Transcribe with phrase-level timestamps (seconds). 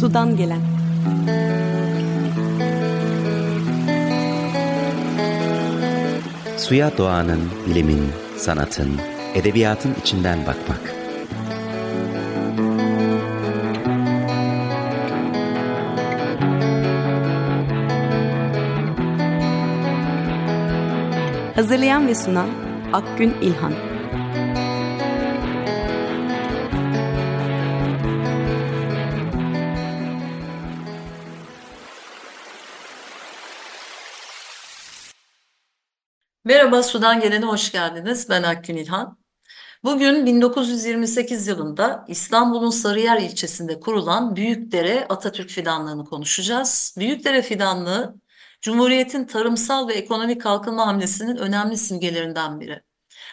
[0.00, 0.60] Sudan gelen
[6.56, 8.02] Suya doğanın, bilimin,
[8.36, 8.88] sanatın,
[9.34, 10.94] edebiyatın içinden bakmak.
[21.54, 22.48] Hazırlayan ve sunan
[22.92, 23.97] Akgün İlhan
[36.58, 38.28] Merhaba, Sudan Gelen'e hoş geldiniz.
[38.30, 39.18] Ben Akgün İlhan.
[39.84, 46.94] Bugün 1928 yılında İstanbul'un Sarıyer ilçesinde kurulan Büyükdere Atatürk Fidanlığı'nı konuşacağız.
[46.98, 48.14] Büyükdere Fidanlığı,
[48.60, 52.82] Cumhuriyet'in tarımsal ve ekonomik kalkınma hamlesinin önemli simgelerinden biri.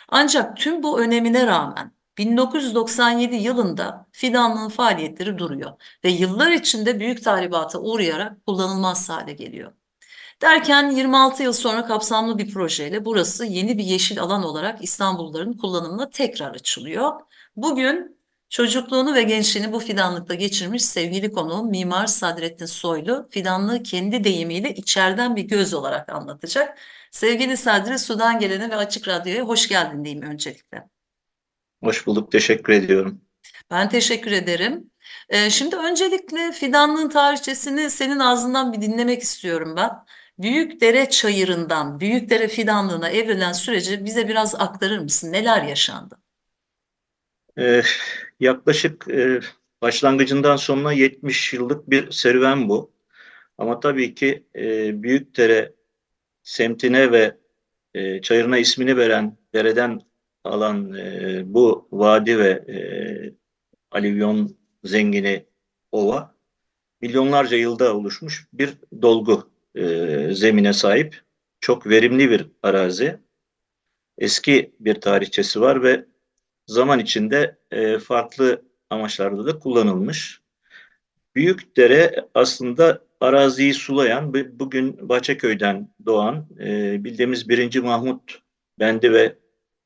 [0.09, 5.71] Ancak tüm bu önemine rağmen 1997 yılında fidanlığın faaliyetleri duruyor
[6.03, 9.73] ve yıllar içinde büyük tahribata uğrayarak kullanılmaz hale geliyor.
[10.41, 16.09] Derken 26 yıl sonra kapsamlı bir projeyle burası yeni bir yeşil alan olarak İstanbulluların kullanımına
[16.09, 17.11] tekrar açılıyor.
[17.55, 18.17] Bugün
[18.49, 25.35] çocukluğunu ve gençliğini bu fidanlıkta geçirmiş sevgili konuğum Mimar Sadrettin Soylu fidanlığı kendi deyimiyle içeriden
[25.35, 26.77] bir göz olarak anlatacak.
[27.11, 30.87] Sevgili Sadri Sudan gelene ve Açık Radyo'ya hoş geldin diyeyim öncelikle.
[31.83, 33.21] Hoş bulduk, teşekkür ediyorum.
[33.71, 34.91] Ben teşekkür ederim.
[35.29, 39.91] Ee, şimdi öncelikle fidanlığın tarihçesini senin ağzından bir dinlemek istiyorum ben.
[40.39, 45.31] Büyükdere çayırından Büyükdere fidanlığına evrilen süreci bize biraz aktarır mısın?
[45.31, 46.17] Neler yaşandı?
[47.59, 47.81] Ee,
[48.39, 49.39] yaklaşık e,
[49.81, 52.91] başlangıcından sonuna 70 yıllık bir serüven bu.
[53.57, 55.73] Ama tabii ki e, Büyükdere
[56.43, 57.37] semtine ve
[57.93, 60.01] e, çayırına ismini veren dereden
[60.43, 62.77] alan e, bu vadi ve e,
[63.91, 65.45] alivyon zengini
[65.91, 66.35] ova
[67.01, 71.21] milyonlarca yılda oluşmuş bir dolgu e, zemine sahip.
[71.59, 73.19] Çok verimli bir arazi.
[74.17, 76.05] Eski bir tarihçesi var ve
[76.67, 80.41] zaman içinde e, farklı amaçlarda da kullanılmış.
[81.35, 87.79] Büyük dere aslında araziyi sulayan, bugün Bahçeköy'den doğan e, bildiğimiz 1.
[87.79, 88.41] Mahmut
[88.79, 89.35] Bendi ve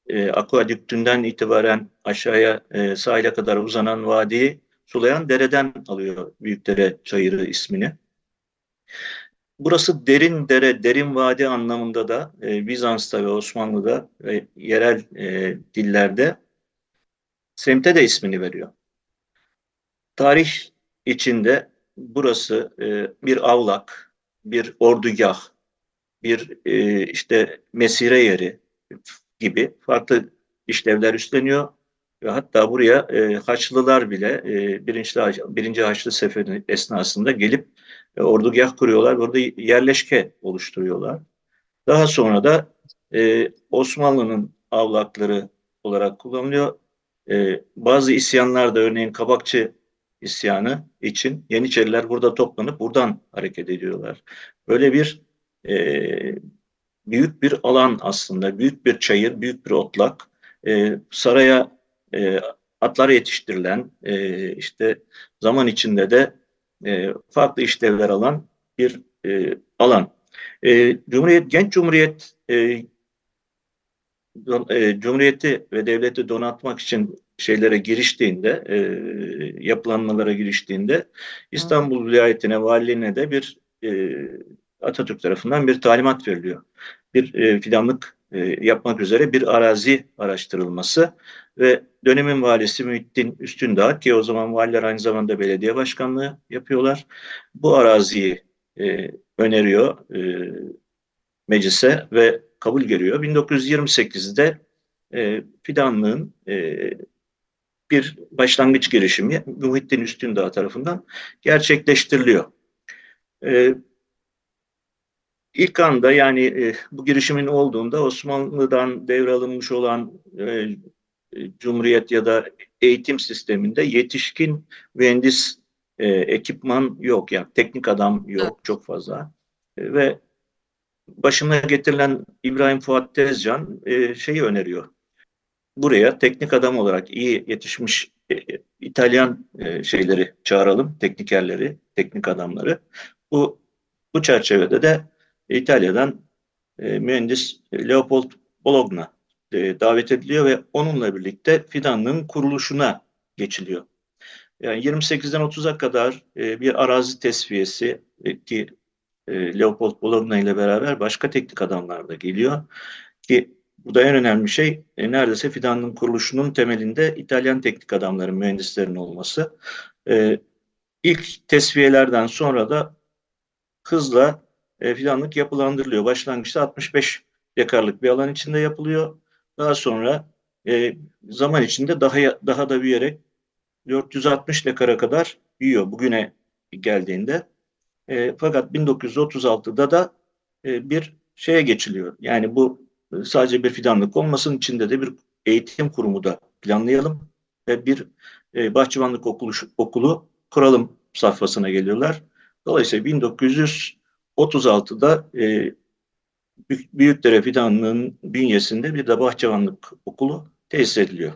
[0.08, 7.94] e, Aquadüktünden itibaren aşağıya e, sahile kadar uzanan vadiyi sulayan dereden alıyor Büyükdere Çayırı ismini.
[9.60, 16.38] Burası derin dere, derin vadi anlamında da e, Bizans'ta ve Osmanlı'da ve yerel e, dillerde
[17.56, 18.72] semte de ismini veriyor.
[20.16, 20.50] Tarih
[21.06, 22.86] içinde burası e,
[23.26, 24.14] bir avlak,
[24.46, 25.40] bir ordugah,
[26.24, 28.60] bir e, işte mesire yeri
[29.40, 30.30] gibi farklı
[30.68, 31.70] işlevler üstleniyor
[32.24, 37.68] ve hatta buraya e, Haçlılar bile e, birinci, birinci Haçlı Seferi esnasında gelip
[38.18, 39.18] ordugah kuruyorlar.
[39.18, 41.20] Burada yerleşke oluşturuyorlar.
[41.88, 42.74] Daha sonra da
[43.14, 45.50] e, Osmanlı'nın avlakları
[45.84, 46.80] olarak kullanılıyor.
[47.30, 49.72] E, bazı isyanlar da örneğin Kabakçı
[50.22, 54.24] isyanı için Yeniçeriler burada toplanıp buradan hareket ediyorlar.
[54.68, 55.22] Böyle bir
[55.70, 55.76] e,
[57.08, 60.30] büyük bir alan aslında, büyük bir çayır, büyük bir otlak.
[60.68, 61.80] E, saraya
[62.14, 62.40] e,
[62.82, 65.00] atlar yetiştirilen, e, işte
[65.42, 66.39] zaman içinde de
[66.86, 68.48] e, farklı işlevler alan
[68.78, 70.12] bir e, alan.
[70.64, 72.56] E, Cumhuriyet, Genç Cumhuriyet e,
[74.70, 78.78] e, Cumhuriyeti ve devleti donatmak için şeylere giriştiğinde, e,
[79.68, 81.08] yapılanmalara giriştiğinde
[81.52, 84.16] İstanbul vilayetine, valiliğine de bir e,
[84.82, 86.64] Atatürk tarafından bir talimat veriliyor.
[87.14, 91.14] Bir e, fidanlık e, yapmak üzere bir arazi araştırılması
[91.60, 97.06] ve dönemin valisi Muhittin Üstündağ ki o zaman valiler aynı zamanda belediye başkanlığı yapıyorlar.
[97.56, 98.44] Bu araziyi
[98.80, 100.52] e, öneriyor e,
[101.48, 103.24] meclise ve kabul görüyor.
[103.24, 104.62] 1928'de
[105.14, 106.78] e, fidanlığın e,
[107.92, 111.06] bir başlangıç girişimi Muhittin Üstündağ tarafından
[111.42, 112.52] gerçekleştiriliyor.
[113.46, 113.76] E,
[115.54, 120.70] İlk anda yani e, bu girişimin olduğunda Osmanlı'dan devralınmış olan e,
[121.60, 122.46] Cumhuriyet ya da
[122.82, 124.66] eğitim sisteminde yetişkin
[124.96, 125.60] mühendis
[125.98, 129.32] e, ekipman yok yani teknik adam yok çok fazla
[129.78, 130.20] e, ve
[131.08, 134.90] başına getirilen İbrahim Fuat Tezcan e, şeyi öneriyor.
[135.78, 138.36] Buraya teknik adam olarak iyi yetişmiş e,
[138.80, 142.80] İtalyan e, şeyleri çağıralım, teknikerleri, teknik adamları.
[143.32, 143.60] Bu
[144.14, 145.02] bu çerçevede de
[145.50, 146.22] İtalya'dan
[146.80, 148.32] e, mühendis Leopold
[148.66, 149.19] Bologna
[149.52, 153.06] e, davet ediliyor ve onunla birlikte fidanlığın kuruluşuna
[153.38, 153.86] geçiliyor.
[154.60, 158.68] Yani 28'den 30'a kadar e, bir arazi tesviyesi e, ki
[159.30, 162.64] Leopold Bologna ile beraber başka teknik adamlar da geliyor.
[163.22, 169.58] Ki bu da en önemli şey neredeyse fidanın kuruluşunun temelinde İtalyan teknik adamların, mühendislerin olması.
[170.10, 170.40] E,
[171.04, 172.96] ilk tesviyelerden sonra da
[173.88, 174.44] hızla
[174.82, 176.06] fidanlık yapılandırılıyor.
[176.06, 177.24] Başlangıçta 65
[177.58, 179.18] dekarlık bir alan içinde yapılıyor.
[179.60, 180.26] Daha sonra
[180.68, 180.98] e,
[181.30, 183.20] zaman içinde daha daha da büyüyerek
[183.90, 186.34] 460 dekara kadar büyüyor bugüne
[186.72, 187.48] geldiğinde.
[188.08, 190.14] E, fakat 1936'da da
[190.66, 192.16] e, bir şeye geçiliyor.
[192.20, 192.82] Yani bu
[193.14, 195.14] e, sadece bir fidanlık olmasın içinde de bir
[195.46, 197.30] eğitim kurumu da planlayalım
[197.68, 198.08] ve bir
[198.56, 202.24] e, bahçıvanlık okulu, okulu kuralım safhasına geliyorlar.
[202.66, 205.74] Dolayısıyla 1936'da e,
[206.94, 211.34] Büyükdere Fidanlığı'nın bünyesinde bir de bahçıvanlık okulu tesis ediliyor.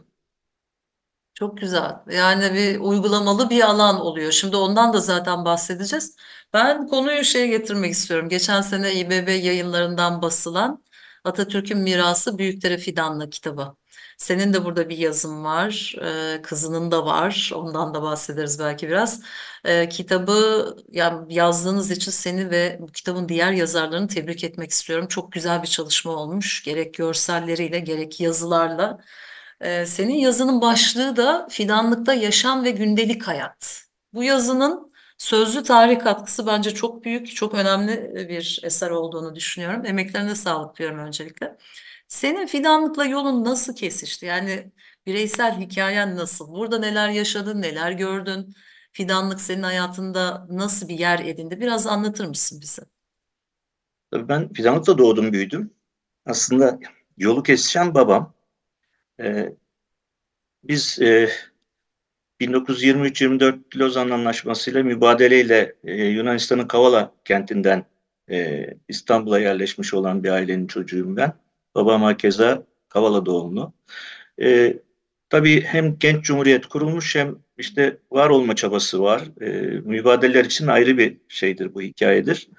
[1.33, 1.91] Çok güzel.
[2.11, 4.31] Yani bir uygulamalı bir alan oluyor.
[4.31, 6.15] Şimdi ondan da zaten bahsedeceğiz.
[6.53, 8.29] Ben konuyu şeye getirmek istiyorum.
[8.29, 10.83] Geçen sene İBB yayınlarından basılan
[11.23, 13.75] Atatürk'ün Mirası Büyükdere Fidanlığı kitabı.
[14.17, 15.95] Senin de burada bir yazın var,
[16.37, 17.51] e, kızının da var.
[17.55, 19.21] Ondan da bahsederiz belki biraz.
[19.65, 25.07] E, kitabı yani yazdığınız için seni ve bu kitabın diğer yazarlarını tebrik etmek istiyorum.
[25.07, 26.63] Çok güzel bir çalışma olmuş.
[26.63, 28.99] Gerek görselleriyle gerek yazılarla.
[29.61, 33.83] E, senin yazının başlığı da Fidanlıkta Yaşam ve Gündelik Hayat.
[34.13, 39.85] Bu yazının sözlü tarih katkısı bence çok büyük, çok önemli bir eser olduğunu düşünüyorum.
[39.85, 41.57] Emeklerine sağlık diyorum öncelikle.
[42.07, 44.25] Senin fidanlıkla yolun nasıl kesişti?
[44.25, 44.71] Yani
[45.05, 46.53] bireysel hikayen nasıl?
[46.53, 48.53] Burada neler yaşadın, neler gördün?
[48.91, 51.61] Fidanlık senin hayatında nasıl bir yer edindi?
[51.61, 52.81] Biraz anlatır mısın bize?
[54.11, 55.73] Tabii ben fidanlıkta doğdum, büyüdüm.
[56.25, 56.79] Aslında
[57.17, 58.33] yolu kesişen babam.
[59.19, 59.53] Ee,
[60.63, 61.29] biz e,
[62.41, 67.85] 1923-24 Lozan Anlaşması mübadeleyle e, Yunanistan'ın Kavala kentinden
[68.31, 71.33] e, İstanbul'a yerleşmiş olan bir ailenin çocuğuyum ben.
[71.75, 73.73] Babam keza Kavala doğumlu.
[74.41, 74.77] E,
[75.29, 79.41] tabii hem genç cumhuriyet kurulmuş hem işte var olma çabası var.
[79.41, 79.49] E,
[79.79, 82.49] mübadeleler için ayrı bir şeydir bu hikayedir.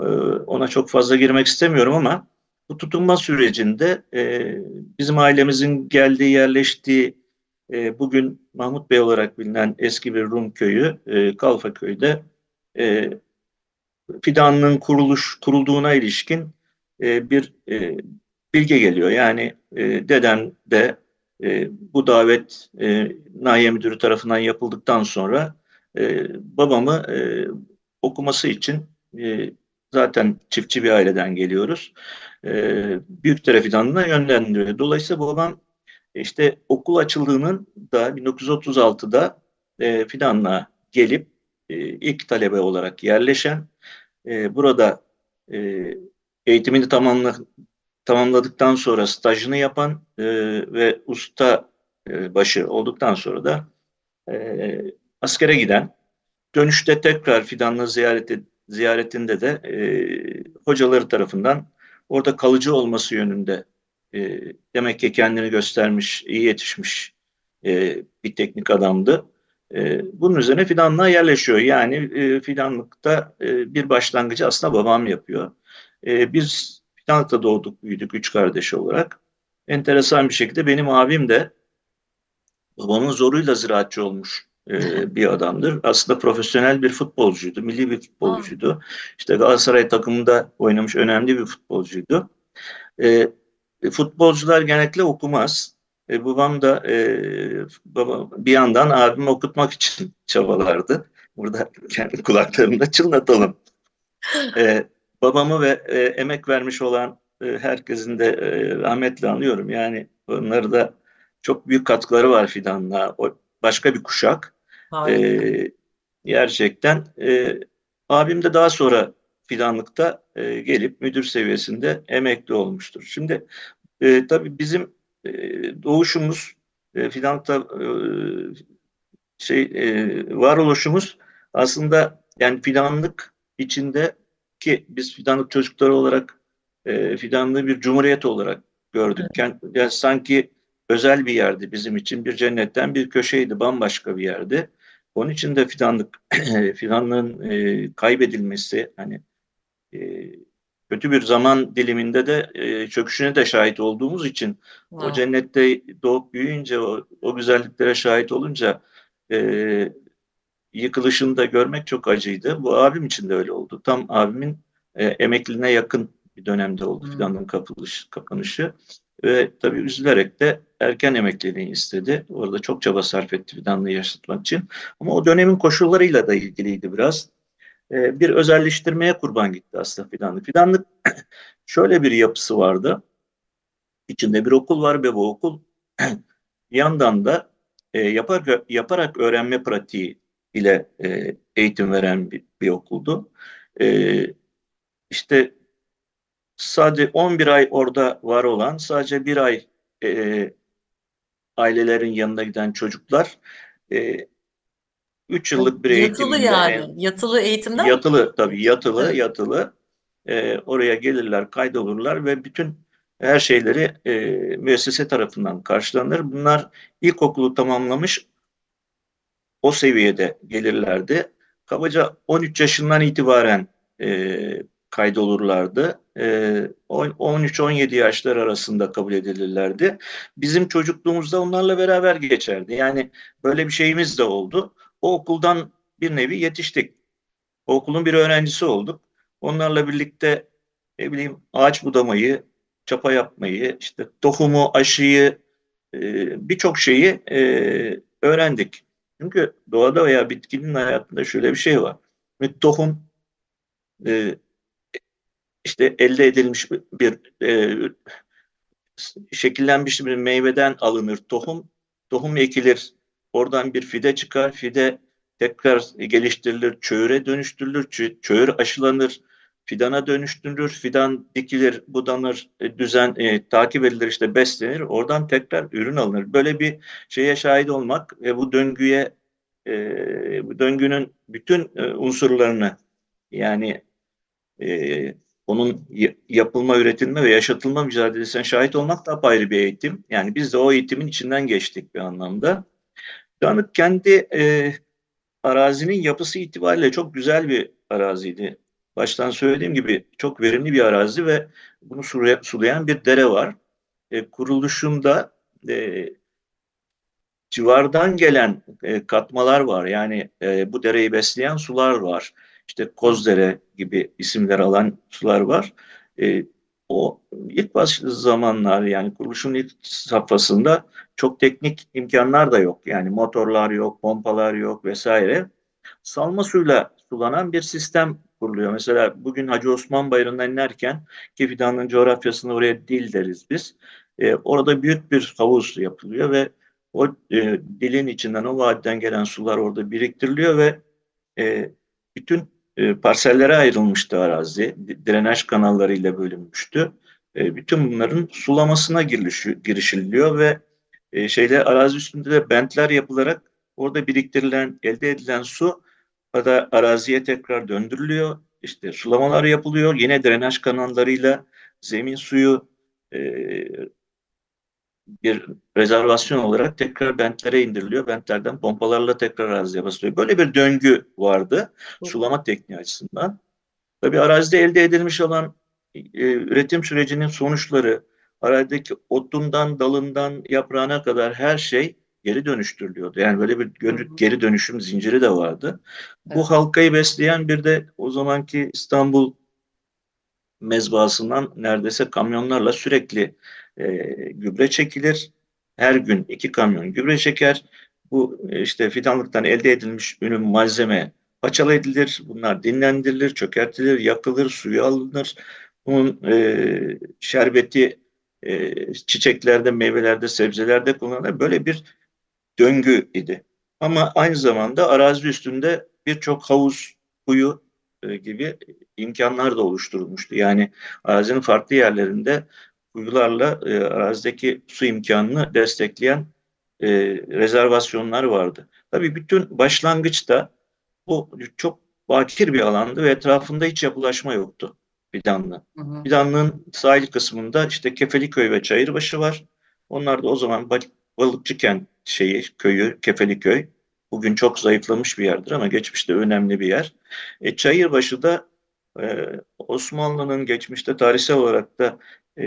[0.00, 0.04] E,
[0.46, 2.26] ona çok fazla girmek istemiyorum ama
[2.68, 4.54] bu tutunma sürecinde e,
[4.98, 7.14] bizim ailemizin geldiği, yerleştiği
[7.72, 12.22] e, bugün Mahmut Bey olarak bilinen eski bir Rum köyü e, Kalfaköy'de
[12.78, 13.10] e,
[14.22, 16.48] fidanlığın kuruluş kurulduğuna ilişkin
[17.02, 17.96] e, bir e,
[18.54, 19.10] bilgi geliyor.
[19.10, 20.96] Yani e, dedem de
[21.42, 25.54] e, bu davet e, Nahiye Müdürü tarafından yapıldıktan sonra
[25.98, 26.26] e,
[26.56, 27.46] babamı e,
[28.02, 28.86] okuması için
[29.18, 29.50] e,
[29.94, 31.92] zaten çiftçi bir aileden geliyoruz.
[32.44, 32.52] E,
[33.08, 34.78] Büyükdere Fidanlığı'na yönlendiriyor.
[34.78, 35.60] Dolayısıyla babam
[36.14, 39.42] işte okul açıldığının da 1936'da
[39.78, 41.28] e, Fidanlığa gelip
[41.68, 43.66] e, ilk talebe olarak yerleşen,
[44.26, 45.02] e, burada
[45.52, 45.90] e,
[46.46, 47.36] eğitimini tamamla,
[48.04, 50.24] tamamladıktan sonra stajını yapan e,
[50.72, 51.70] ve usta
[52.10, 53.66] e, başı olduktan sonra da
[54.32, 54.80] e,
[55.20, 55.94] askere giden,
[56.54, 59.74] dönüşte tekrar Fidanlı ziyareti, ziyaretinde de e,
[60.64, 61.66] hocaları tarafından
[62.08, 63.64] orada kalıcı olması yönünde
[64.14, 64.40] e,
[64.74, 67.14] demek ki kendini göstermiş, iyi yetişmiş
[67.64, 69.26] e, bir teknik adamdı.
[69.74, 71.58] E, bunun üzerine fidanlığa yerleşiyor.
[71.58, 75.50] Yani e, fidanlıkta e, bir başlangıcı aslında babam yapıyor.
[76.06, 76.79] E, biz
[77.10, 79.20] Fidanlık'ta doğduk, büyüdük üç kardeş olarak.
[79.68, 81.50] Enteresan bir şekilde benim abim de
[82.78, 85.80] babamın zoruyla ziraatçı olmuş e, bir adamdır.
[85.82, 88.80] Aslında profesyonel bir futbolcuydu, milli bir futbolcuydu.
[89.18, 92.30] İşte Galatasaray takımında oynamış önemli bir futbolcuydu.
[93.02, 93.28] E,
[93.90, 95.74] futbolcular genellikle okumaz.
[96.10, 96.96] E, babam da e,
[97.84, 101.10] babam, bir yandan abimi okutmak için çabalardı.
[101.36, 103.56] Burada kendi kulaklarında çınlatalım.
[104.56, 104.86] E,
[105.22, 109.70] babamı ve e, emek vermiş olan e, herkesin de e, rahmetle anıyorum.
[109.70, 110.94] Yani onları da
[111.42, 113.14] çok büyük katkıları var Fidan'la.
[113.18, 114.54] O başka bir kuşak.
[115.08, 115.72] E,
[116.24, 117.60] gerçekten e,
[118.08, 119.12] abim de daha sonra
[119.46, 123.02] fidanlıkta e, gelip müdür seviyesinde emekli olmuştur.
[123.02, 123.46] Şimdi
[124.00, 125.32] e, tabii bizim e,
[125.82, 126.52] doğuşumuz
[126.94, 127.84] e, fidanlıkta e,
[129.38, 131.18] şey e, varoluşumuz
[131.54, 134.16] aslında yani fidanlık içinde
[134.60, 136.40] ki biz fidanlık çocukları olarak
[136.84, 138.62] e, fidanlığı bir cumhuriyet olarak
[138.92, 139.26] gördük.
[139.38, 139.54] Evet.
[139.74, 140.50] Yani sanki
[140.88, 144.70] özel bir yerdi bizim için bir cennetten bir köşeydi bambaşka bir yerdi.
[145.14, 146.22] Onun için de fidanlık
[146.76, 149.20] fidanlığın e, kaybedilmesi hani
[149.94, 150.30] e,
[150.90, 155.10] kötü bir zaman diliminde de e, çöküşüne de şahit olduğumuz için wow.
[155.10, 158.80] o cennette doğup büyüyünce o, o güzelliklere şahit olunca
[159.32, 159.92] e,
[160.72, 162.62] yıkılışını da görmek çok acıydı.
[162.62, 163.80] Bu abim için de öyle oldu.
[163.84, 164.58] Tam abimin
[164.94, 167.12] e, emekliliğine yakın bir dönemde oldu hmm.
[167.12, 168.72] fidanlığın kapılış, kapanışı.
[169.24, 172.26] Ve tabii üzülerek de erken emekliliğini istedi.
[172.28, 174.68] Orada çok çaba sarf etti fidanlığı yaşatmak için.
[175.00, 177.28] Ama o dönemin koşullarıyla da ilgiliydi biraz.
[177.92, 180.46] Ee, bir özelleştirmeye kurban gitti aslında fidanlık.
[180.46, 180.86] Fidanlık
[181.66, 183.02] şöyle bir yapısı vardı.
[184.08, 185.60] İçinde bir okul var ve bu okul
[186.70, 187.50] yandan da
[187.94, 190.19] e, yapar, yaparak öğrenme pratiği
[190.54, 193.30] ile e, eğitim veren bir, bir okuldu.
[193.80, 194.26] E,
[195.10, 195.54] işte
[196.56, 199.66] sadece 11 ay orada var olan, sadece bir ay
[200.04, 200.50] e,
[201.56, 203.38] ailelerin yanına giden çocuklar
[203.92, 204.26] e,
[205.28, 206.08] 3 yıllık bir eğitim.
[206.10, 206.94] Yatılı yani.
[206.96, 209.16] Yatılı eğitimden Yatılı tabii yatılı evet.
[209.16, 209.74] yatılı.
[210.26, 212.74] E, oraya gelirler, kaydolurlar ve bütün
[213.20, 214.12] her şeyleri e,
[214.56, 216.32] müessese tarafından karşılanır.
[216.32, 216.68] Bunlar
[217.00, 218.26] ilkokulu tamamlamış
[219.62, 221.32] o seviyede gelirlerdi.
[221.66, 223.66] Kabaca 13 yaşından itibaren
[224.00, 226.00] e, kaydolurlardı.
[226.18, 226.22] E,
[226.88, 229.98] 13-17 yaşlar arasında kabul edilirlerdi.
[230.36, 232.74] Bizim çocukluğumuzda onlarla beraber geçerdi.
[232.74, 233.10] Yani
[233.44, 234.74] böyle bir şeyimiz de oldu.
[235.02, 236.94] O okuldan bir nevi yetiştik.
[237.66, 239.00] O okulun bir öğrencisi olduk.
[239.40, 240.48] Onlarla birlikte
[240.98, 242.42] ne bileyim ağaç budamayı,
[242.86, 245.38] çapa yapmayı, işte tohumu, aşıyı,
[245.94, 246.00] e,
[246.48, 247.40] birçok şeyi e,
[248.22, 248.84] öğrendik.
[249.20, 251.96] Çünkü doğada veya bitkinin hayatında şöyle bir şey var.
[252.40, 253.06] Bir tohum
[254.06, 254.34] e,
[255.64, 257.78] işte elde edilmiş bir, e,
[259.32, 261.68] şekillenmiş bir meyveden alınır tohum.
[262.10, 262.94] Tohum ekilir.
[263.32, 264.52] Oradan bir fide çıkar.
[264.52, 264.98] Fide
[265.38, 267.88] tekrar geliştirilir, çöğüre dönüştürülür,
[268.22, 269.20] çöğür aşılanır,
[269.70, 274.80] fidana dönüştürülür, fidan dikilir, budanır, e, düzen e, takip edilir, işte beslenir.
[274.80, 276.32] Oradan tekrar ürün alınır.
[276.32, 279.14] Böyle bir şeye şahit olmak ve bu döngüye
[279.66, 279.72] e,
[280.48, 282.76] bu döngünün bütün e, unsurlarını
[283.30, 283.82] yani
[284.62, 285.14] e,
[285.46, 285.86] onun
[286.28, 290.04] yapılma, üretilme ve yaşatılma mücadelesine şahit olmak da ayrı bir eğitim.
[290.10, 292.64] Yani biz de o eğitimin içinden geçtik bir anlamda.
[293.42, 294.72] Yani kendi e,
[295.42, 298.58] arazinin yapısı itibariyle çok güzel bir araziydi.
[298.96, 301.48] Baştan söylediğim gibi çok verimli bir arazi ve
[301.82, 302.02] bunu
[302.42, 303.54] sulayan bir dere var.
[304.10, 305.32] E, kuruluşunda
[305.68, 306.08] e,
[307.50, 309.86] civardan gelen e, katmalar var.
[309.86, 312.34] Yani e, bu dereyi besleyen sular var.
[312.68, 315.72] İşte Kozdere gibi isimler alan sular var.
[316.20, 316.44] E,
[316.88, 322.80] o ilk baş zamanlar yani kuruluşun ilk safhasında çok teknik imkanlar da yok.
[322.86, 325.50] Yani motorlar yok, pompalar yok vesaire.
[326.02, 328.72] Salma suyla sulanan bir sistem kuruluyor.
[328.72, 331.04] Mesela bugün Hacı Osman Bayırı'ndan inerken
[331.36, 333.76] ki fidanlığın coğrafyasında oraya dil deriz biz.
[334.18, 336.48] E, orada büyük bir havuz yapılıyor ve
[336.92, 340.80] o e, dilin içinden o vadiden gelen sular orada biriktiriliyor ve
[341.38, 341.70] e,
[342.16, 342.42] bütün
[342.76, 344.76] e, parsellere ayrılmıştı arazi.
[345.06, 346.92] Drenaj kanallarıyla bölünmüştü.
[347.36, 350.58] E, bütün bunların sulamasına girişiliyor ve
[351.12, 355.82] e, şeyde arazi üstünde de bentler yapılarak orada biriktirilen, elde edilen su
[356.34, 358.38] da araziye tekrar döndürülüyor.
[358.62, 359.94] İşte sulamalar yapılıyor.
[359.94, 361.46] Yine drenaj kanallarıyla
[361.80, 362.68] zemin suyu
[363.14, 363.18] e,
[365.22, 365.46] bir
[365.76, 368.06] rezervasyon olarak tekrar bentlere indiriliyor.
[368.06, 370.16] Bentlerden pompalarla tekrar araziye basılıyor.
[370.16, 371.72] Böyle bir döngü vardı
[372.04, 373.38] sulama tekniği açısından.
[374.00, 375.54] Tabi arazide elde edilmiş olan
[375.94, 378.04] e, üretim sürecinin sonuçları,
[378.40, 383.20] arazideki otundan, dalından, yaprağına kadar her şey geri dönüştürülüyordu.
[383.20, 383.70] Yani böyle bir
[384.16, 385.80] geri dönüşüm zinciri de vardı.
[386.26, 386.36] Evet.
[386.36, 389.34] Bu halkayı besleyen bir de o zamanki İstanbul
[390.60, 393.34] mezbahasından neredeyse kamyonlarla sürekli
[393.76, 393.86] e,
[394.32, 395.30] gübre çekilir.
[395.76, 397.64] Her gün iki kamyon gübre çeker.
[398.10, 401.12] Bu e, işte fidanlıktan elde edilmiş ürün malzeme
[401.42, 402.22] paçalı edilir.
[402.24, 405.34] Bunlar dinlendirilir, çökertilir, yakılır, suyu alınır.
[405.86, 408.00] Bunun e, şerbeti
[408.42, 411.40] e, çiçeklerde, meyvelerde, sebzelerde kullanılır.
[411.40, 411.84] Böyle bir
[412.58, 413.44] döngü idi.
[413.80, 416.94] Ama aynı zamanda arazi üstünde birçok havuz,
[417.26, 417.62] kuyu
[418.02, 418.56] e, gibi
[418.96, 420.34] imkanlar da oluşturulmuştu.
[420.34, 420.70] Yani
[421.04, 422.44] arazinin farklı yerlerinde
[422.94, 426.26] kuyularla e, arazideki su imkanını destekleyen
[426.80, 426.88] e,
[427.28, 428.68] rezervasyonlar vardı.
[428.90, 430.50] Tabii bütün başlangıçta
[431.06, 431.78] bu çok
[432.08, 434.76] bakir bir alandı ve etrafında hiç yapılaşma yoktu
[435.12, 435.62] Fidanlı.
[435.76, 439.44] Hı Fidanlı'nın sahil kısmında işte Kefeliköy ve Çayırbaşı var.
[439.88, 440.70] Onlar da o zaman
[441.18, 443.66] balıkçı kent şeyi, köyü, Kefeliköy.
[444.12, 446.92] Bugün çok zayıflamış bir yerdir ama geçmişte önemli bir yer.
[447.40, 448.48] E, Çayırbaşı da
[449.00, 449.26] e,
[449.58, 451.98] Osmanlı'nın geçmişte tarihsel olarak da
[452.38, 452.44] e,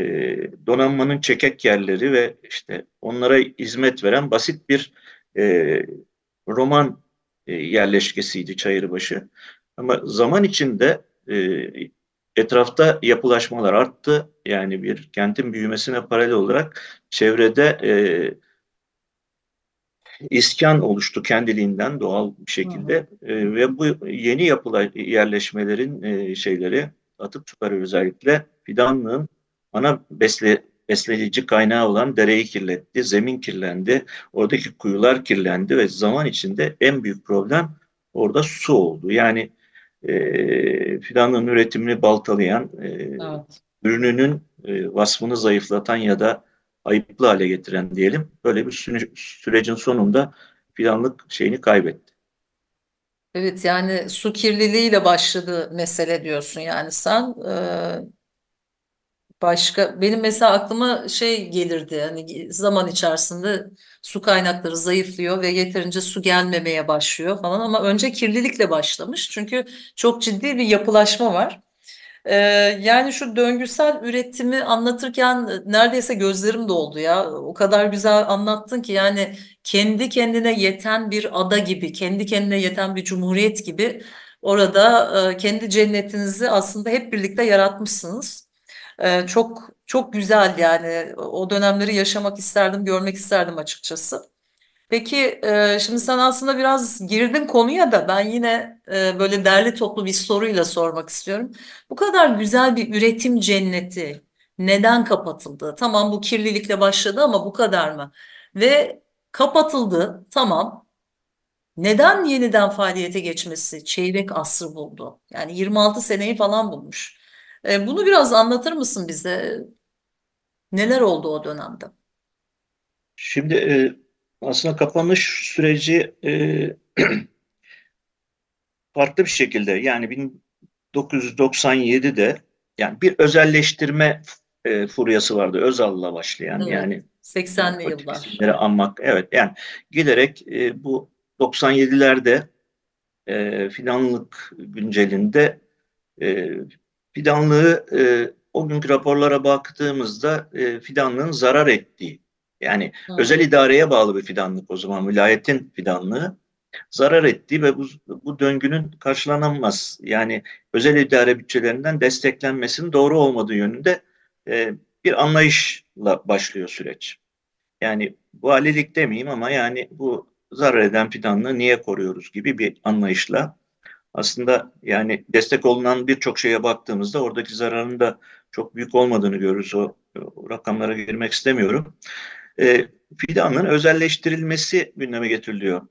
[0.67, 4.93] donanmanın çekek yerleri ve işte onlara hizmet veren basit bir
[5.37, 5.85] e,
[6.47, 7.03] roman
[7.47, 9.29] e, yerleşkesiydi Çayırbaşı.
[9.77, 11.01] Ama zaman içinde
[11.31, 11.69] e,
[12.35, 14.29] etrafta yapılaşmalar arttı.
[14.45, 17.91] Yani bir kentin büyümesine paralel olarak çevrede e,
[20.29, 26.89] iskan oluştu kendiliğinden doğal bir şekilde e, ve bu yeni yapılan yerleşmelerin e, şeyleri
[27.19, 29.29] atık suları özellikle fidanlığın
[29.73, 36.75] ana besle, besleyici kaynağı olan dereyi kirletti, zemin kirlendi, oradaki kuyular kirlendi ve zaman içinde
[36.81, 37.69] en büyük problem
[38.13, 39.11] orada su oldu.
[39.11, 39.49] Yani
[40.03, 43.61] e, fidanlığın üretimini baltalayan, e, evet.
[43.83, 46.43] ürününün e, vasfını zayıflatan ya da
[46.85, 48.31] ayıplı hale getiren diyelim.
[48.43, 50.33] Böyle bir sü sürecin sonunda
[50.73, 52.13] fidanlık şeyini kaybetti.
[53.35, 57.35] Evet yani su kirliliğiyle başladı mesele diyorsun yani sen.
[57.49, 57.99] Ee,
[59.41, 63.65] başka benim mesela aklıma şey gelirdi hani zaman içerisinde
[64.01, 70.21] su kaynakları zayıflıyor ve yeterince su gelmemeye başlıyor falan ama önce kirlilikle başlamış çünkü çok
[70.21, 71.61] ciddi bir yapılaşma var.
[72.25, 72.35] Ee,
[72.81, 77.31] yani şu döngüsel üretimi anlatırken neredeyse gözlerim doldu ya.
[77.31, 82.95] O kadar güzel anlattın ki yani kendi kendine yeten bir ada gibi, kendi kendine yeten
[82.95, 84.03] bir cumhuriyet gibi
[84.41, 88.49] orada e, kendi cennetinizi aslında hep birlikte yaratmışsınız.
[88.99, 94.32] E, çok çok güzel yani o dönemleri yaşamak isterdim, görmek isterdim açıkçası.
[94.93, 100.05] Peki e, şimdi sen aslında biraz girdin konuya da ben yine e, böyle derli toplu
[100.05, 101.51] bir soruyla sormak istiyorum.
[101.89, 104.23] Bu kadar güzel bir üretim cenneti
[104.57, 105.75] neden kapatıldı?
[105.79, 108.11] Tamam bu kirlilikle başladı ama bu kadar mı?
[108.55, 110.87] Ve kapatıldı tamam.
[111.77, 115.19] Neden yeniden faaliyete geçmesi çeyrek asrı buldu?
[115.31, 117.17] Yani 26 seneyi falan bulmuş.
[117.67, 119.63] E, bunu biraz anlatır mısın bize?
[120.71, 121.85] Neler oldu o dönemde?
[123.15, 123.55] Şimdi
[124.47, 126.75] aslında kapanış süreci e,
[128.93, 130.31] farklı bir şekilde yani
[130.95, 132.37] 1997'de
[132.77, 134.21] yani bir özelleştirme
[134.65, 138.47] e, furyası vardı Özal'la başlayan evet, yani 80'li yıllar.
[138.47, 139.51] anmak evet yani
[139.91, 142.43] giderek e, bu 97'lerde
[143.27, 145.59] e, fidanlık güncelinde
[146.21, 146.51] e,
[147.13, 152.22] fidanlığı e, o günkü raporlara baktığımızda e, fidanlığın zarar ettiği
[152.63, 153.15] yani Hı.
[153.17, 156.37] özel idareye bağlı bir fidanlık o zaman vilayetin fidanlığı
[156.91, 164.01] zarar etti ve bu, bu döngünün karşılanamaz yani özel idare bütçelerinden desteklenmesinin doğru olmadığı yönünde
[164.47, 164.73] e,
[165.03, 167.17] bir anlayışla başlıyor süreç.
[167.81, 173.57] Yani bu valilik demeyeyim ama yani bu zarar eden fidanlığı niye koruyoruz gibi bir anlayışla
[174.13, 178.19] aslında yani destek olunan birçok şeye baktığımızda oradaki zararın da
[178.51, 179.75] çok büyük olmadığını görürüz.
[179.75, 179.95] O,
[180.35, 181.93] o rakamlara girmek istemiyorum
[182.59, 182.87] e,
[183.17, 185.81] fidanlığın özelleştirilmesi gündeme getiriliyor.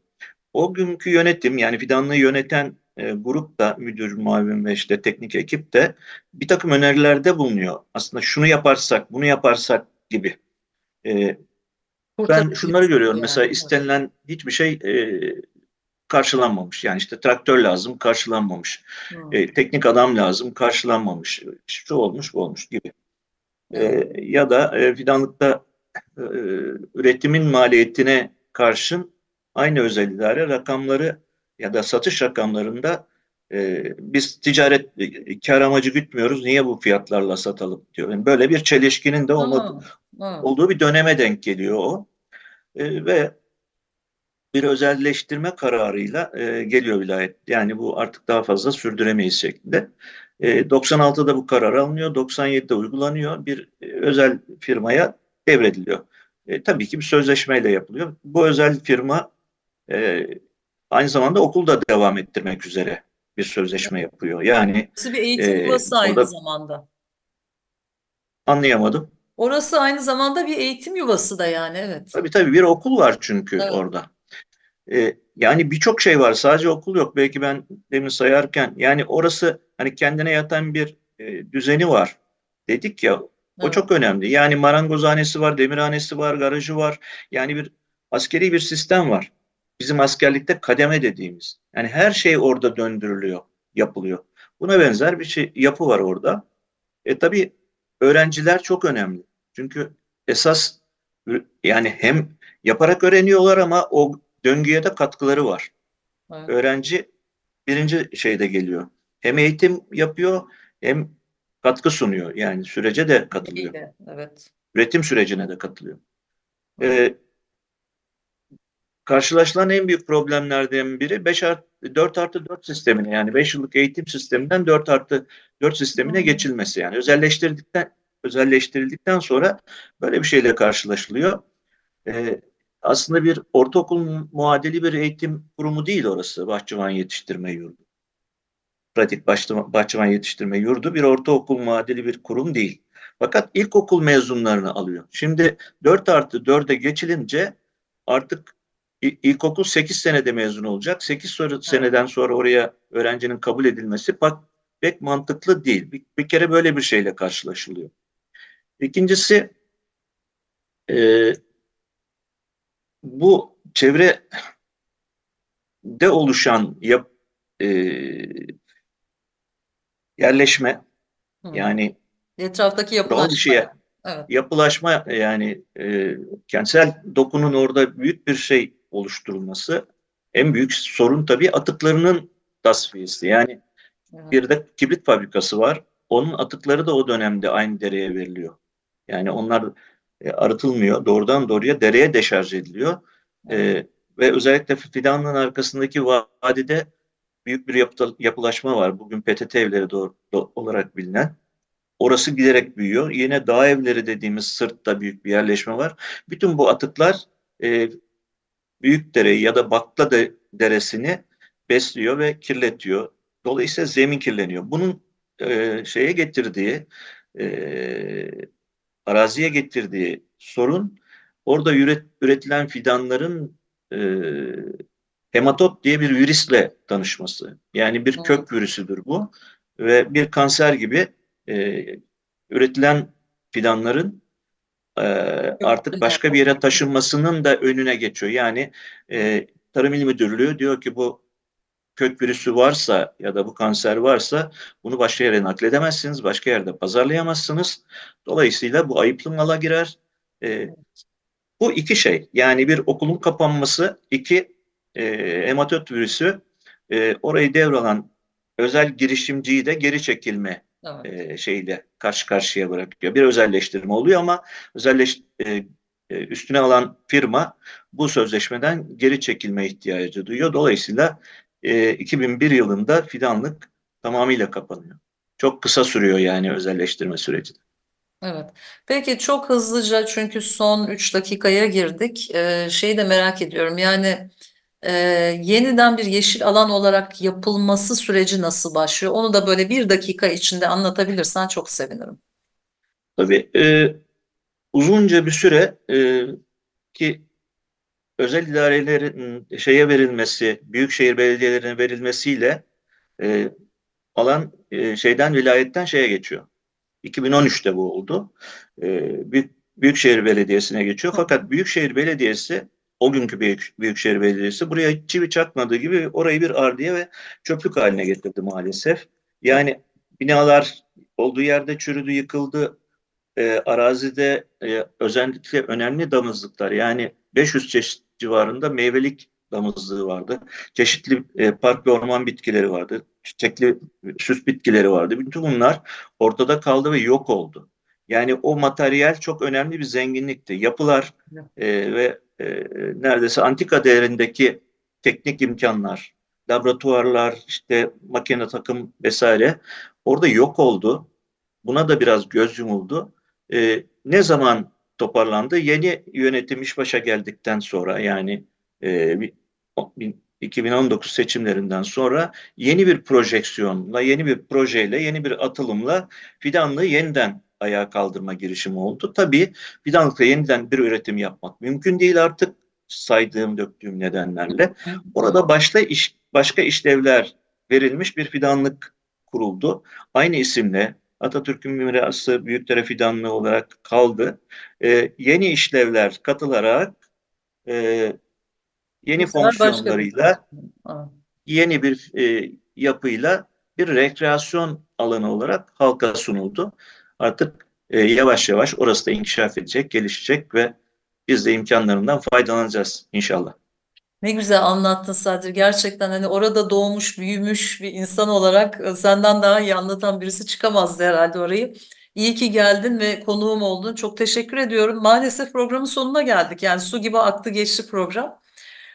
[0.53, 5.73] O günkü yönetim yani fidanlığı yöneten e, grup da müdür, muavin ve işte teknik ekip
[5.73, 5.95] de
[6.35, 7.81] bir takım önerilerde bulunuyor.
[7.95, 10.37] Aslında şunu yaparsak, bunu yaparsak gibi.
[11.07, 11.37] E,
[12.19, 13.17] ben şunları görüyorum.
[13.17, 13.23] Yani.
[13.23, 14.93] Mesela istenilen hiçbir şey e,
[16.09, 16.85] karşılanmamış.
[16.85, 18.83] Yani işte traktör lazım, karşılanmamış.
[19.09, 19.33] Hmm.
[19.33, 21.43] E, teknik adam lazım, karşılanmamış.
[21.67, 22.93] Şu olmuş, bu olmuş gibi.
[23.75, 25.65] E, ya da e, fidanlıkta
[26.19, 26.23] e,
[26.95, 29.13] üretimin maliyetine karşın
[29.55, 31.19] aynı özel idare rakamları
[31.59, 33.07] ya da satış rakamlarında
[33.53, 38.11] e, biz ticaret e, kar amacı gütmüyoruz niye bu fiyatlarla satalım diyor.
[38.11, 39.85] Yani böyle bir çelişkinin de olmadı,
[40.19, 42.07] olduğu bir döneme denk geliyor o.
[42.77, 43.31] E, ve
[44.55, 47.37] bir özelleştirme kararıyla e, geliyor vilayet.
[47.47, 49.89] Yani bu artık daha fazla sürdüremeyiz şeklinde.
[50.41, 53.47] E, 96'da bu karar alınıyor, 97'de uygulanıyor.
[53.47, 56.05] Bir e, özel firmaya devrediliyor.
[56.47, 58.17] E, tabii ki bir sözleşmeyle yapılıyor.
[58.25, 59.31] Bu özel firma
[59.93, 60.27] e,
[60.91, 63.03] aynı zamanda okulda devam ettirmek üzere
[63.37, 64.43] bir sözleşme yapıyor.
[64.43, 66.89] Yani Orası bir eğitim e, yuvası aynı orada, zamanda.
[68.47, 69.11] Anlayamadım.
[69.37, 72.13] Orası aynı zamanda bir eğitim yuvası da yani evet.
[72.13, 73.73] Tabii tabii bir okul var çünkü evet.
[73.73, 74.11] orada.
[74.93, 77.17] E, yani birçok şey var sadece okul yok.
[77.17, 82.19] Belki ben demin sayarken yani orası hani kendine yatan bir e, düzeni var.
[82.69, 83.23] Dedik ya
[83.63, 83.75] o evet.
[83.75, 84.31] çok önemli.
[84.31, 86.99] Yani marangozhanesi var, demirhanesi var, garajı var.
[87.33, 87.73] Yani bir
[88.11, 89.33] askeri bir sistem var.
[89.81, 91.59] Bizim askerlikte kademe dediğimiz.
[91.77, 93.41] Yani her şey orada döndürülüyor,
[93.75, 94.19] yapılıyor.
[94.61, 96.45] Buna benzer bir şey yapı var orada.
[97.05, 97.53] E tabii
[98.01, 99.23] öğrenciler çok önemli.
[99.53, 99.93] Çünkü
[100.29, 100.79] esas
[101.65, 102.29] yani hem
[102.65, 105.73] yaparak öğreniyorlar ama o döngüye de katkıları var.
[106.33, 106.49] Evet.
[106.49, 107.11] Öğrenci
[107.67, 108.87] birinci şeyde geliyor.
[109.21, 110.43] Hem eğitim yapıyor
[110.81, 111.09] hem
[111.63, 112.35] katkı sunuyor.
[112.35, 113.75] Yani sürece de katılıyor.
[114.09, 114.51] evet.
[114.75, 115.99] Üretim sürecine de katılıyor.
[116.83, 117.15] Ee,
[119.05, 124.07] karşılaşılan en büyük problemlerden biri 5 artı, 4 artı 4 sistemine yani 5 yıllık eğitim
[124.07, 125.27] sisteminden 4 artı
[125.63, 127.95] 4 sistemine geçilmesi yani özelleştirdikten
[128.25, 129.59] özelleştirildikten sonra
[130.01, 131.43] böyle bir şeyle karşılaşılıyor.
[132.07, 132.41] Ee,
[132.83, 137.83] aslında bir ortaokul muadili bir eğitim kurumu değil orası bahçıvan yetiştirme yurdu.
[138.95, 142.83] Pratik bahçıvan yetiştirme yurdu bir ortaokul muadili bir kurum değil.
[143.19, 145.05] Fakat ilkokul mezunlarını alıyor.
[145.11, 147.55] Şimdi 4 artı 4'e geçilince
[148.07, 148.57] artık
[149.03, 151.03] ilkokul 8 senede mezun olacak.
[151.03, 154.17] 8 sonra, seneden sonra oraya öğrencinin kabul edilmesi
[154.81, 155.93] pek mantıklı değil.
[155.93, 157.91] Bir, bir kere böyle bir şeyle karşılaşılıyor.
[158.81, 159.51] İkincisi
[160.91, 161.33] e,
[163.03, 164.29] bu çevre
[165.85, 167.11] de oluşan yap,
[167.61, 167.67] e,
[170.23, 170.81] yerleşme
[171.45, 171.51] Hı.
[171.55, 171.97] yani
[172.39, 173.37] etraftaki yapılaşma.
[173.37, 173.69] Şeye,
[174.05, 174.25] evet.
[174.29, 176.17] Yapılaşma yani e,
[176.49, 179.87] kentsel dokunun orada büyük bir şey oluşturulması
[180.35, 182.31] en büyük sorun tabii atıklarının
[182.63, 183.27] tasfiyesi.
[183.27, 183.61] Yani
[184.15, 184.33] evet.
[184.33, 185.85] bir de kibrit fabrikası var.
[186.09, 188.55] Onun atıkları da o dönemde aynı dereye veriliyor.
[189.09, 189.65] Yani onlar
[190.21, 191.07] e, arıtılmıyor.
[191.07, 192.99] Doğrudan doğruya dereye deşarj ediliyor.
[193.51, 193.87] E,
[194.19, 196.87] ve özellikle fidanlığın arkasındaki vadide
[197.47, 198.99] büyük bir yapı, yapılaşma var.
[198.99, 201.37] Bugün PTT evleri doğru, do, olarak bilinen.
[201.99, 203.11] Orası giderek büyüyor.
[203.11, 205.97] Yine dağ evleri dediğimiz sırtta büyük bir yerleşme var.
[206.29, 207.17] Bütün bu atıklar
[207.63, 207.91] e,
[208.83, 211.25] büyük dereyi ya da Bakla de, deresini
[211.69, 213.13] besliyor ve kirletiyor.
[213.45, 214.63] Dolayısıyla zemin kirleniyor.
[214.71, 215.03] Bunun
[215.41, 216.87] e, şeye getirdiği
[217.41, 218.31] e,
[219.07, 220.99] araziye getirdiği sorun
[221.45, 223.59] orada üret, üretilen fidanların
[223.93, 223.99] e,
[225.33, 227.59] hematop diye bir virüsle tanışması.
[227.75, 229.31] Yani bir kök virüsüdür bu
[229.79, 231.09] ve bir kanser gibi
[231.49, 231.87] e,
[232.51, 233.09] üretilen
[233.51, 234.23] fidanların
[234.99, 235.03] e,
[235.65, 238.33] artık başka bir yere taşınmasının da önüne geçiyor.
[238.33, 238.71] Yani
[239.11, 241.23] e, Tarım İl Müdürlüğü diyor ki bu
[241.97, 244.51] kök virüsü varsa ya da bu kanser varsa
[244.85, 247.83] bunu başka yere nakledemezsiniz, başka yerde pazarlayamazsınız.
[248.27, 249.99] Dolayısıyla bu ayıplı mala girer.
[250.43, 250.69] E,
[251.61, 254.53] bu iki şey yani bir okulun kapanması, iki
[254.95, 256.41] e, hematot virüsü
[256.93, 258.11] e, orayı devralan
[258.59, 261.31] özel girişimciyi de geri çekilme evet.
[261.31, 263.15] e, şeyle karşı karşıya bırakıyor.
[263.15, 264.43] Bir özelleştirme oluyor ama
[264.75, 265.65] özelleş, e,
[266.11, 267.57] e üstüne alan firma
[267.93, 270.53] bu sözleşmeden geri çekilme ihtiyacı duyuyor.
[270.53, 271.21] Dolayısıyla
[271.63, 273.71] e, 2001 yılında fidanlık
[274.03, 274.99] tamamıyla kapanıyor.
[275.39, 277.55] Çok kısa sürüyor yani özelleştirme süreci.
[278.23, 278.51] Evet.
[278.87, 282.31] Peki çok hızlıca çünkü son 3 dakikaya girdik.
[282.35, 283.79] Ee, şeyi de merak ediyorum.
[283.79, 284.31] Yani
[284.83, 284.93] e,
[285.43, 289.13] yeniden bir yeşil alan olarak yapılması süreci nasıl başlıyor?
[289.15, 292.19] Onu da böyle bir dakika içinde anlatabilirsen çok sevinirim.
[293.17, 293.95] Tabii e,
[294.73, 296.27] uzunca bir süre e,
[296.95, 297.23] ki
[298.19, 302.65] özel idarelerin şeye verilmesi, büyükşehir belediyelerine verilmesiyle
[303.23, 303.49] e,
[304.15, 306.47] alan e, şeyden vilayetten şeye geçiyor.
[307.05, 308.33] 2013'te bu oldu.
[308.83, 311.15] E, Büyük, Büyükşehir Belediyesi'ne geçiyor.
[311.17, 312.69] Fakat Büyükşehir Belediyesi
[313.03, 317.09] o günkü Büyük, Büyükşehir Belediyesi buraya çivi çakmadığı gibi orayı bir ardiye ve
[317.45, 319.07] çöplük haline getirdi maalesef.
[319.43, 319.81] Yani
[320.21, 320.75] binalar
[321.17, 322.79] olduğu yerde çürüdü, yıkıldı.
[323.37, 330.41] E, arazide e, özellikle önemli damızlıklar yani 500 çeşit civarında meyvelik damızlığı vardı.
[330.75, 333.07] Çeşitli e, park ve orman bitkileri vardı.
[333.23, 333.79] Çiçekli
[334.19, 335.19] süs bitkileri vardı.
[335.19, 335.81] Bütün bunlar
[336.19, 337.72] ortada kaldı ve yok oldu.
[338.13, 340.53] Yani o materyal çok önemli bir zenginlikti.
[340.53, 341.15] Yapılar
[341.57, 342.45] e, ve e,
[342.97, 344.61] neredeyse antika değerindeki
[345.03, 346.15] teknik imkanlar,
[346.51, 349.61] laboratuvarlar, işte makine takım vesaire
[350.05, 351.07] orada yok oldu.
[351.65, 353.13] Buna da biraz göz yumuldu.
[353.53, 355.59] E, ne zaman toparlandı?
[355.59, 358.45] Yeni yönetim iş başa geldikten sonra yani
[358.85, 359.19] e,
[360.41, 367.91] 2019 seçimlerinden sonra yeni bir projeksiyonla, yeni bir projeyle, yeni bir atılımla fidanlığı yeniden ayağa
[367.91, 369.13] kaldırma girişimi oldu.
[369.13, 369.53] Tabii
[369.85, 372.57] fidanlıkla yeniden bir üretim yapmak mümkün değil artık
[372.89, 374.75] saydığım, döktüğüm nedenlerle.
[375.15, 377.35] Orada başta iş, başka işlevler
[377.71, 378.95] verilmiş bir fidanlık
[379.27, 379.83] kuruldu.
[380.15, 384.41] Aynı isimle Atatürk'ün mirası Büyükdere Fidanlığı olarak kaldı.
[384.85, 386.95] Ee, yeni işlevler katılarak
[387.69, 387.75] e,
[389.07, 390.47] yeni Mesela fonksiyonlarıyla
[390.87, 390.93] bir...
[391.47, 393.49] yeni bir e, yapıyla
[393.79, 396.73] bir rekreasyon alanı olarak halka sunuldu.
[397.23, 400.75] Artık e, yavaş yavaş orası da inkişaf edecek, gelişecek ve
[401.29, 403.53] biz de imkanlarından faydalanacağız inşallah.
[404.23, 405.53] Ne güzel anlattın Sadri.
[405.53, 411.05] Gerçekten hani orada doğmuş, büyümüş bir insan olarak e, senden daha iyi anlatan birisi çıkamazdı
[411.05, 411.75] herhalde orayı.
[412.15, 413.95] İyi ki geldin ve konuğum oldun.
[413.95, 415.03] Çok teşekkür ediyorum.
[415.03, 416.63] Maalesef programın sonuna geldik.
[416.63, 418.39] Yani su gibi aktı geçti program.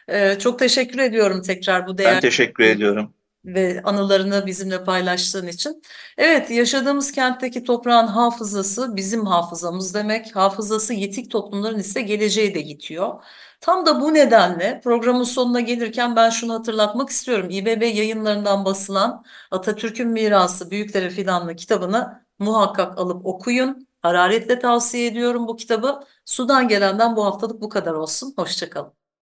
[0.08, 3.14] Ee, çok teşekkür ediyorum tekrar bu Ben değerli teşekkür ediyorum.
[3.44, 5.82] Ve anılarını bizimle paylaştığın için.
[6.18, 10.36] Evet, yaşadığımız kentteki toprağın hafızası bizim hafızamız demek.
[10.36, 13.24] Hafızası yitik toplumların ise geleceği de yitiyor.
[13.60, 17.50] Tam da bu nedenle programın sonuna gelirken ben şunu hatırlatmak istiyorum.
[17.50, 23.88] İBB yayınlarından basılan Atatürk'ün Mirası Büyüklere Fidanlı kitabını muhakkak alıp okuyun.
[24.02, 26.00] Hararetle tavsiye ediyorum bu kitabı.
[26.24, 28.34] Sudan gelenden bu haftalık bu kadar olsun.
[28.36, 28.97] Hoşçakalın.